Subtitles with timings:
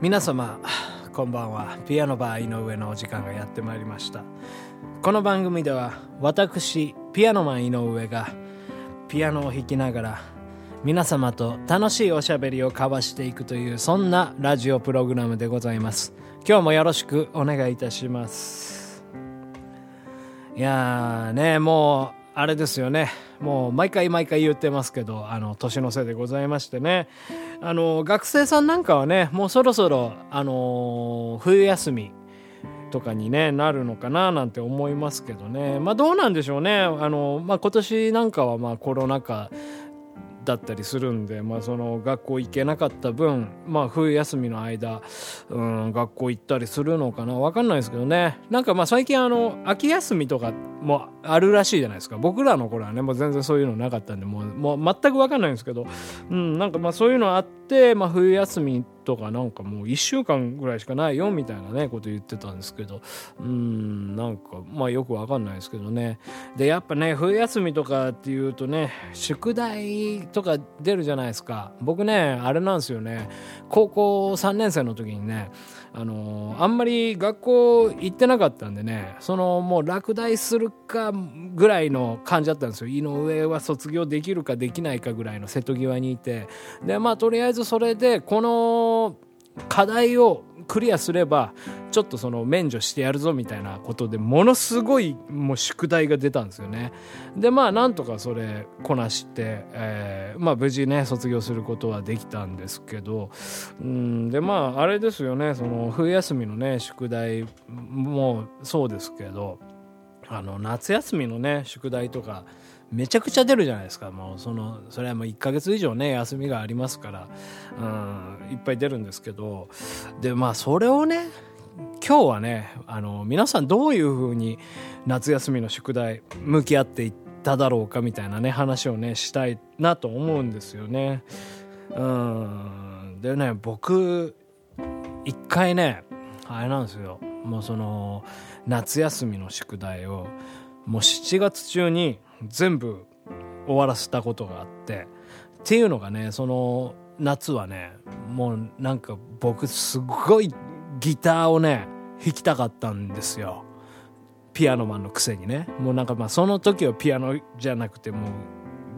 [0.00, 0.58] 皆様
[1.12, 1.76] こんばんは。
[1.86, 4.24] ピアノバー井上のお時間がやってまいりました。
[5.02, 5.92] この番組では
[6.22, 8.28] 私ピアノマン井上が
[9.08, 10.22] ピアノを弾きながら
[10.84, 16.14] 皆様と楽しいおしゃべりを交わしていくというそんなラジオプログラムでございます。
[16.48, 19.04] 今日もよろしくお願いいたします。
[20.56, 23.10] いやーねもうあれですよね。
[23.40, 27.08] もう毎回毎回言ってますけどあの年のせいでございましてね。
[27.62, 32.12] あの学生さんなんかはねもうそろそろあの冬休み
[32.90, 35.78] とかに、ね、なるのかななんて思いますけどね。
[35.78, 36.80] まあどうなんでしょうね。
[36.80, 39.50] あの、まあ、今年なんかはまあコロナ禍
[40.50, 45.00] だったりするんで、まあ、その学校行けなかった分、まあ、冬休みの間、
[45.48, 47.34] うん、学校行ったりするのかな。
[47.34, 48.38] 分かんないですけどね。
[48.50, 52.18] なんかまあ最近あの秋休みとかもあるらしいじゃないですか。
[52.18, 55.86] 僕らの頃はねもう全然そういうのなかったんでもうもう全く分かんないんですけど、
[56.30, 63.00] うん、なんかまあそういうのあって、まあ、冬休みってとかなんかもう1週間ぐらいしかないよみたいなねこと言ってたんですけど。
[63.40, 66.20] うんなんかまあよく分かんないですけどね。
[66.56, 71.72] でやっぱね冬休みとかっていうとね宿題とか出るじゃないですか。
[71.80, 73.28] 僕ねあれなんですよね。
[73.68, 75.50] 高校3年生の時にね
[75.92, 82.88] あのあんまり学校行ってなかったんでねそのもう落第するかぐらいの感じだったんですよ。
[82.88, 86.46] 井上は卒業できるかできないかぐらいの瀬戸際にいて。
[86.84, 89.16] でまあとりあえずそれでこの
[89.68, 91.52] 課題をクリアすれば
[91.90, 96.92] ちょっとその免除してやるぞみたいなことでものすごいもう宿題が出たんですよね。
[97.36, 103.30] でまあなんとかそれこなして、えー、まあ無事ね卒業することはできたんですけど
[103.80, 109.58] うんでまああれですよねその冬休みのね宿題もそうですけど
[110.28, 112.44] あの夏休みのね宿題とか
[112.92, 114.10] めちゃくちゃ出るじゃないですか。
[114.10, 117.28] もうそのそれはもう1ヶ月以上ね休みがありますから、
[117.78, 117.84] う
[118.48, 119.68] ん、いっぱい出るんですけど。
[120.20, 121.28] でまあそれをね
[122.06, 124.58] 今日はねあの皆さんどういうふうに
[125.06, 131.22] 夏休みの宿題向き合っていっただろうかみたいなね話をねしたいなと思うんですよね。
[131.90, 133.18] うん。
[133.20, 134.34] でね僕
[135.24, 136.02] 一回ね
[136.46, 137.20] あれなんですよ。
[137.44, 138.24] もうその
[138.66, 140.26] 夏休みの宿題を
[140.86, 143.04] もう7月中に全部
[143.66, 145.06] 終わらせたことがあって
[145.60, 147.92] っていうのがねその夏はね
[148.28, 150.52] もうなんか僕すごい
[151.00, 151.86] ギターをね
[152.24, 153.64] 弾きたかったんですよ。
[154.52, 155.68] ピアノマンのくせにね。
[155.78, 158.30] もうなんかまあその時はピアノじゃなくてもう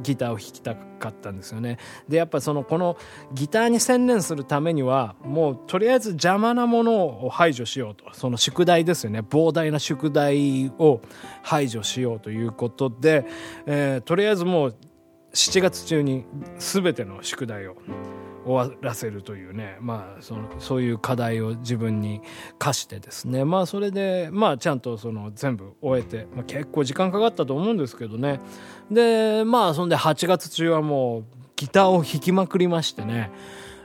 [0.03, 1.79] ギターを弾きたかったんですよね。
[2.09, 2.97] でやっぱそのこの
[3.33, 8.13] ギターに専念するためにはもうとりあえず邪魔なものを排除しようと。
[8.13, 9.21] その宿題ですよね。
[9.21, 11.01] 膨大な宿題を
[11.43, 13.27] 排除しようということで、
[13.67, 14.77] えー、とりあえずもう
[15.35, 16.25] 7月中に
[16.59, 17.77] 全ての宿題を
[18.45, 22.21] 終わらせるというね、まあ、そのそういう課題を自分に
[22.59, 23.45] 課してですね。
[23.45, 28.41] まあそれでまあちゃんとその全部終えて、まあ、結構時間かかったと思うんですけどね。
[28.91, 31.25] でまあそんで8月中はもう
[31.57, 33.31] ギターを弾きまくりましてね。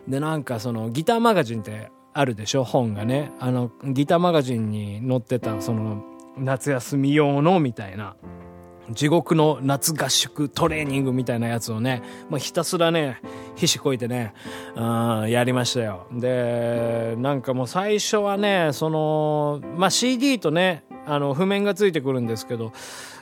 [0.07, 2.63] でなんかそのギターマガジンってあるでしょ？
[2.63, 3.31] 本がね。
[3.39, 6.03] あのギターマガジンに載ってたその
[6.37, 8.15] 夏休み用のみたいな。
[8.91, 13.21] 地獄の夏合宿トレーニングみたいなやつをね、まあ、ひたすらね、
[13.55, 14.33] ひしこいてね、
[14.75, 14.81] う
[15.25, 16.07] ん、やりましたよ。
[16.11, 22.73] で、なんかもう最初はね、その、まあ、CD とね、あの、譜面がついてくるんですけど、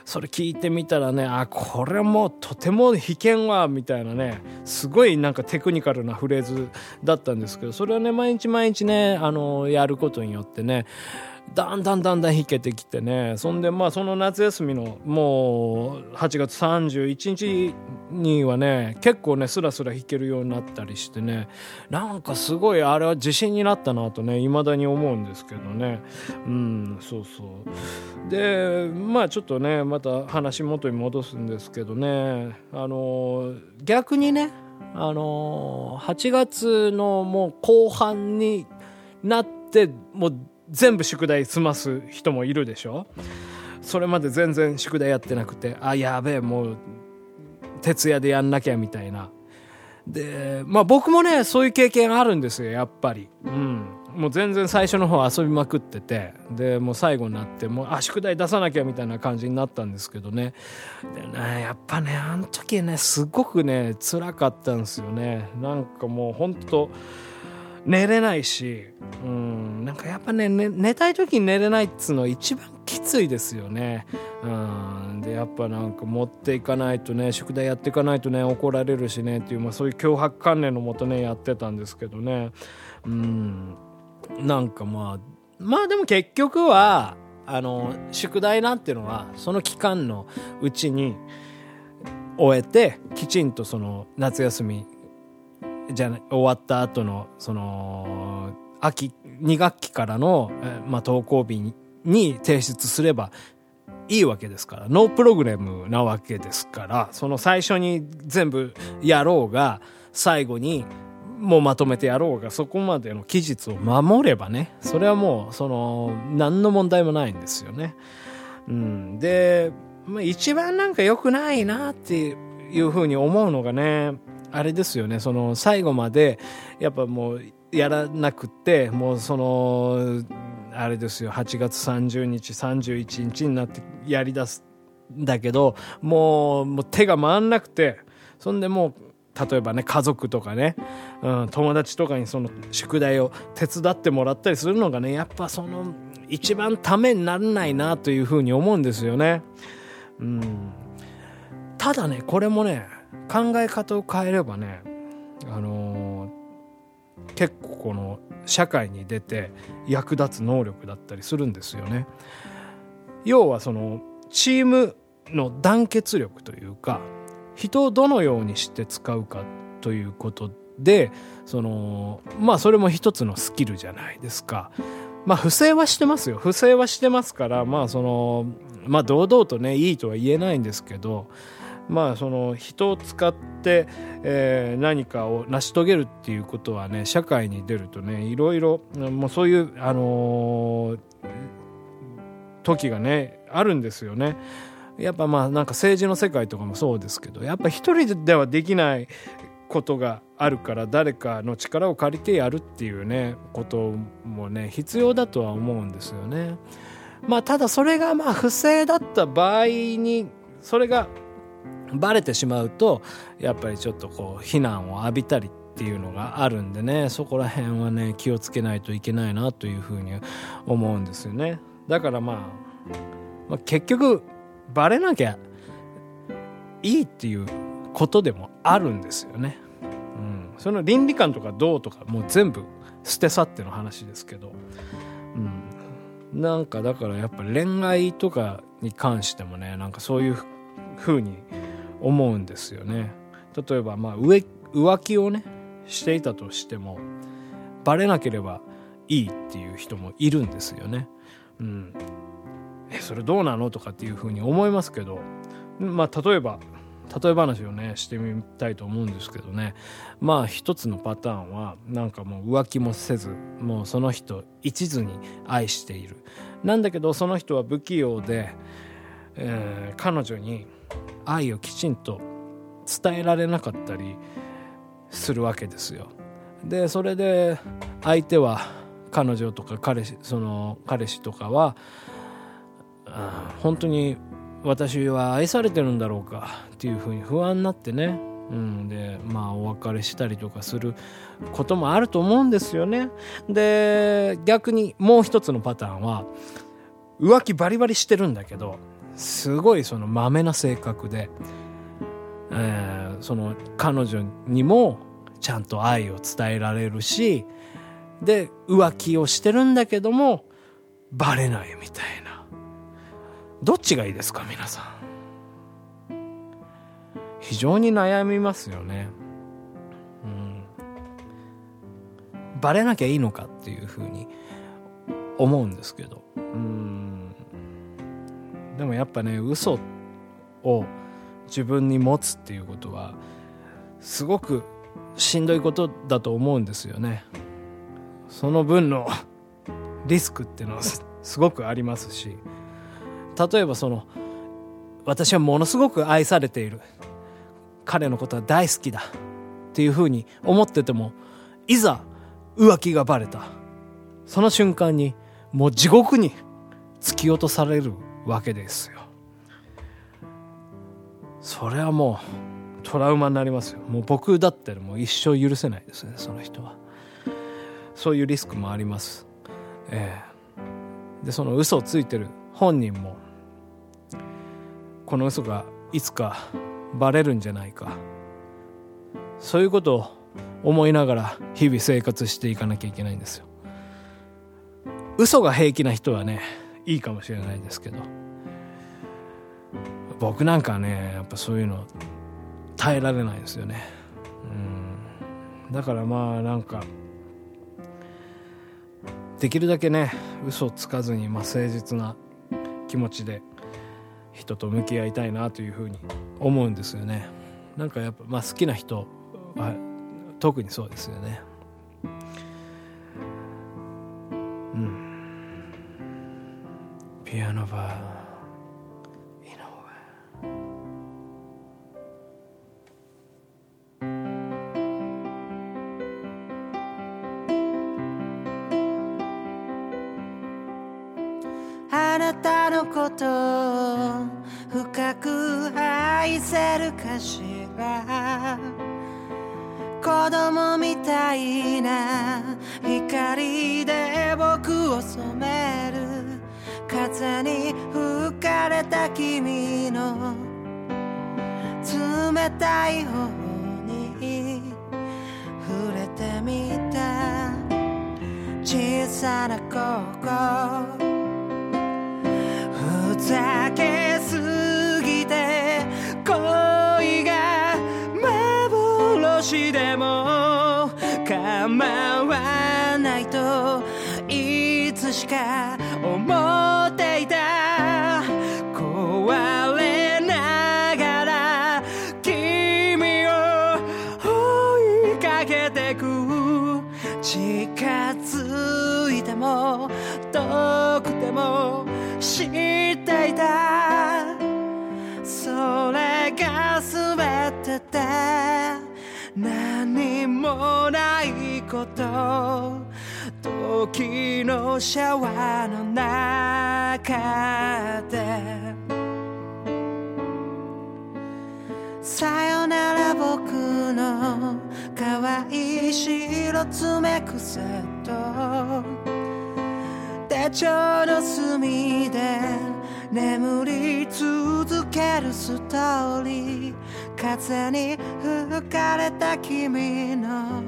[0.04, 6.68] それ聞いてみたらね、あ、これもとても弾けんわ、みたいなね、すごいなんかテクニカルなフレーズ
[7.02, 10.86] だったんですけど、それはね、毎日毎日ね、あの、やることによってね、
[11.54, 13.34] だんだんだんだん弾けてきてね。
[13.36, 17.74] そんでまあその夏休みのもう8月31日
[18.10, 21.48] にはね結構ねスラスラ弾けるようになったりしてね。
[21.88, 26.02] なんかすごいあれは自信になったなとね未だに思うんですけどね。
[26.46, 28.30] うんそうそう。
[28.30, 32.56] でまあちょっとねまた話元に戻すんですけどね。
[32.72, 34.52] あの逆にね
[34.94, 38.66] あの8月のもう後半に
[39.22, 40.36] なってもう
[40.70, 43.06] 全部宿題済ます人もいるでしょ？
[43.82, 46.76] それまで全然宿題やってなくてあやべえもう
[47.82, 49.30] 徹夜でやんなきゃみたいな。
[50.06, 53.28] でまあ僕もねそういう経験あるんですよやっぱり。
[53.44, 53.86] うん。
[54.16, 60.54] もう全然最初の方遊びまくっててでもう最後になってもうあ宿題出さなきゃみたいな感じになったんですけどね。
[61.14, 65.50] でねやっぱねあの時ねすごくね辛かったんですよね。
[65.60, 66.54] なんかもうほん
[67.86, 68.86] 寝れないし、
[69.24, 74.06] うん、なんかやっぱね、ね、寝たい時に寝れないっつうのは一番きついですよね。
[74.42, 82.50] うん、で、やっぱなんか持っていかないとね、宿題やっていかないとね、怒られるしねっていう、まあそういう脅迫観念のもとね、やってたんですけどね。
[83.04, 83.76] うん。
[84.40, 87.16] なんかまあまあでも結局は
[87.46, 90.26] あの宿題なんていうのはその期間の
[90.60, 91.16] うちに
[92.36, 94.86] 終えてきちんとその夏休み
[95.92, 99.12] じゃ終わった後のその秋
[99.42, 100.50] 2学期からの、
[100.86, 101.74] まあ、登校日
[102.04, 103.30] に提出すれば
[104.08, 109.80] いいわけですからノープログラムなわけですからその最初に全部やろうが
[110.12, 110.84] 最後に
[111.38, 117.94] もうまとめてやろうがそこまでの期日を守ればねそれはもうその何の問題もないんですよね。
[118.68, 119.70] うん、で、
[120.06, 122.36] まあ、一番なんか良くないなって
[122.70, 124.14] いうふうに思うのがね
[124.56, 125.20] あれですよね。
[125.20, 126.38] その最後まで
[126.80, 127.42] やっぱもう
[127.72, 130.22] やらなくってもうその
[130.72, 131.30] あれですよ。
[131.30, 134.64] 8月30日31日になってやりだす
[135.14, 138.00] んだけどもうもう手が回んなくて
[138.38, 140.74] そんでもう例えばね家族とかね、
[141.22, 145.94] うん、友達とかにその宿題を手伝ってもらったりするのがねやっぱその
[146.30, 149.42] 一番ためにならないなというふうに思うんですよね。
[150.18, 150.72] うん、
[151.76, 152.95] ただねこれもね
[153.28, 154.82] 考え方を変えればね
[155.46, 159.50] あのー、結構この社会に出て
[159.86, 162.06] 役立つ能力だったりするんですよね。
[163.24, 164.00] 要はその
[164.30, 164.96] チーム
[165.28, 167.00] の団結力というか
[167.56, 169.42] 人をどのようにして使うか
[169.80, 171.10] ということで
[171.44, 174.70] そのまあそれも一つのスキルじゃないですか。
[175.24, 178.46] まあ不正はしてますよ不正はしてますからまあその
[178.86, 181.26] まあ堂々とねいいとは言えないんですけど
[181.88, 183.86] まあその人を使って、
[184.22, 190.98] えー、何かを成し遂げるっていうことはね社会に出るとねいろいろもうそういうあのー、
[192.62, 194.36] 時がねあるんですよね。
[194.98, 199.08] やっぱまあなんか政治の世界とかもそうですけどやっぱ一人ではできない
[199.68, 203.92] ことがあるから誰かの力を借りてやるっていうねこと
[204.24, 206.56] もね必要だとは思うんですよね。
[207.26, 210.28] まあただそれがまあ不正だった場合に
[210.60, 211.08] それが
[211.98, 213.02] バレてしまうと
[213.38, 220.12] やっぱりちょっとこう非難を浴びたりっていうのがあるんでねそこら辺はね気をつけないといけないなというふうに
[220.66, 221.60] 思うんですよね。
[221.88, 222.36] だからまあ、
[223.48, 224.22] まあ、結局
[224.72, 225.38] バレなきゃ
[226.82, 227.46] いいっていう
[227.92, 229.58] ことでもあるんですよね。
[229.82, 229.84] う
[230.18, 232.64] ん、その倫理観とかどうとかもう全部
[233.04, 234.52] 捨て去っての話ですけど、
[236.32, 240.36] うん、なんかだからやっぱ恋愛とかに関してもねなんかそういう
[240.96, 241.38] ふうに
[242.00, 243.12] 思うんですよね。
[243.68, 245.44] 例えばまあ浮浮気をね
[245.86, 246.98] していたとしても
[247.84, 248.60] バレなければ
[249.08, 251.08] いいっていう人もいるんですよね。
[251.60, 251.94] うん、
[252.90, 255.20] えそれどうなのとかっていうふうに思いますけど
[255.78, 256.58] まあ例えば
[257.22, 259.74] 例え話をねしてみたいと思うんですけどね
[260.20, 266.16] まあ一つのパターンはなんかもう浮気もせずもうその人一途に愛している
[266.64, 268.50] なんだけどその人は不器用で、
[269.36, 270.66] えー、彼女に
[271.26, 272.20] 愛をきちんと
[273.02, 274.16] 伝えられなかったり
[275.10, 276.06] するわけですよ。
[276.64, 277.58] でそれで
[278.02, 278.60] 相手は
[279.10, 281.76] 彼女とか彼氏その彼氏とかは
[283.62, 284.16] 本当に
[284.64, 288.18] 私は愛されてるんだろうかっていうふうに不安になってね、
[288.50, 290.94] うん、でまあお別れしたりとかする
[291.52, 293.10] こともあると思うんですよね。
[293.48, 296.24] で逆にもう一つのパターンは
[297.20, 298.78] 浮気バリバリしてるんだけど
[299.16, 301.30] すごいそのまめな性格で、
[302.52, 304.98] えー、その彼女にも
[305.40, 307.44] ちゃんと愛を伝えられるし
[308.22, 310.44] で浮気をしてるんだけども
[311.12, 312.44] バレないみたいな。
[313.62, 314.84] どっちがいいですか皆さん。
[317.40, 319.08] 非常に悩みますよね。
[320.24, 320.64] うん。
[322.60, 324.26] バレなきゃいいのかっていうふうに
[325.38, 326.22] 思うんですけど。
[326.36, 327.15] うん。
[328.76, 329.78] でもやっぱね嘘
[330.62, 330.84] を
[331.46, 333.14] 自分に持つっていうことは
[334.00, 334.62] すごく
[335.16, 337.24] しんどいことだと思うんですよね。
[338.28, 339.06] その分の
[340.06, 341.04] リスクっていうのはす
[341.40, 342.36] ごくありますし。
[343.52, 344.04] 例えばその
[345.04, 346.80] 私はものすごく愛されている。
[347.84, 349.00] 彼のことは大好きだ。
[349.00, 351.12] っていうふうに思ってても
[351.66, 352.00] いざ
[352.56, 353.42] 浮気がバレた。
[354.24, 355.14] その瞬間に
[355.52, 356.32] もう地獄に
[357.00, 357.92] 突き落とされる。
[358.26, 359.00] わけですよ。
[361.40, 362.18] それはも
[362.82, 363.80] うトラウマになりますよ。
[363.88, 366.76] もう僕だったらもう一生許せないですねその人は。
[367.94, 369.26] そういうリスクもあります。
[369.90, 370.22] え
[371.22, 371.24] え。
[371.24, 373.16] でその嘘をついてる本人も
[375.06, 376.36] この嘘がいつか
[376.94, 377.96] バレるんじゃないか。
[379.38, 380.06] そういうことを
[380.64, 383.46] 思いながら日々生活していかなきゃいけないんですよ。
[385.18, 387.98] 嘘が平気な人はねいいかもしれないですけど。
[390.18, 391.84] 僕なんかねやっぱそういうの
[392.76, 393.82] 耐えられないですよね。
[395.68, 395.72] うん。
[395.72, 396.82] だからまあなんか
[399.40, 400.12] できるだけね
[400.46, 402.16] 嘘をつかずに、まあ、誠実な
[402.88, 403.42] 気持ちで
[404.32, 405.98] 人と向き合いたいなというふうに
[406.40, 407.26] 思うんですよね。
[407.76, 409.06] なんかやっぱ、まあ、好きな人
[409.56, 409.74] は
[410.40, 411.40] 特にそうですよね。
[417.36, 418.16] ピアノバー。
[431.90, 433.26] あなたのこと
[434.22, 434.26] を
[434.70, 437.42] 深く愛せるかし
[437.76, 438.58] ら
[440.02, 442.42] 子供みたいな
[442.82, 446.05] 光で僕を染める。
[447.08, 450.34] 風に吹かれた君の
[451.84, 453.28] 冷たい方
[453.86, 454.74] に
[455.68, 457.52] 触れてみた
[458.64, 460.26] 小さな心
[462.72, 465.86] ふざけすぎて
[466.26, 467.76] 恋が
[468.20, 470.90] 幻でも
[471.24, 471.84] 構
[472.24, 473.84] わないと
[474.28, 475.78] いつしか
[485.46, 486.80] けてく
[487.22, 487.76] 近
[488.22, 489.88] づいても
[490.32, 491.84] 遠くても
[492.20, 494.24] 知っていた
[495.24, 497.16] それが全
[497.62, 497.98] てで。
[499.36, 502.80] 何もないこと。
[503.42, 508.74] 時のシャワーの中で。
[512.00, 513.75] さよなら僕
[516.56, 517.60] 白爪くせ
[518.02, 518.12] と
[520.26, 522.40] 手帳の隅で
[523.12, 526.74] 眠り続けるストーリー
[527.14, 527.98] 風に
[528.58, 530.62] 吹かれた君の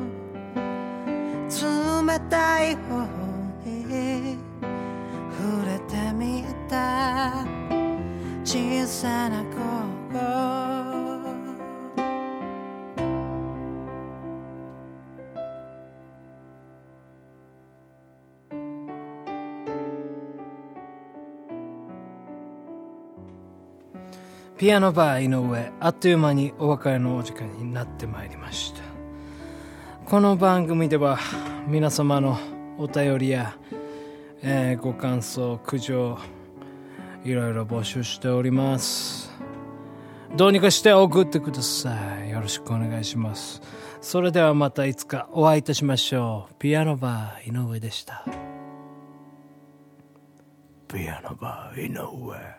[1.49, 3.07] 冷たい方
[3.65, 4.37] に
[5.39, 7.47] 触れてみた
[8.45, 9.78] 小さな心
[24.59, 28.81] ピアノバー井上あっという間にお別れのお時間になってまいりました。
[30.05, 31.17] この番組では
[31.69, 32.37] 皆様の
[32.77, 33.57] お便りや、
[34.43, 36.19] えーご感想苦情
[37.25, 39.33] いろいろ募集しております。
[40.37, 41.97] どうにかして送ってくださ
[42.27, 42.31] い。
[42.31, 43.63] よろしくお願いします。
[44.01, 46.55] それではまたいつかお会いいたしましょう。
[46.59, 48.25] ピアノバー井上でした。
[50.89, 52.58] ピアノバー井上。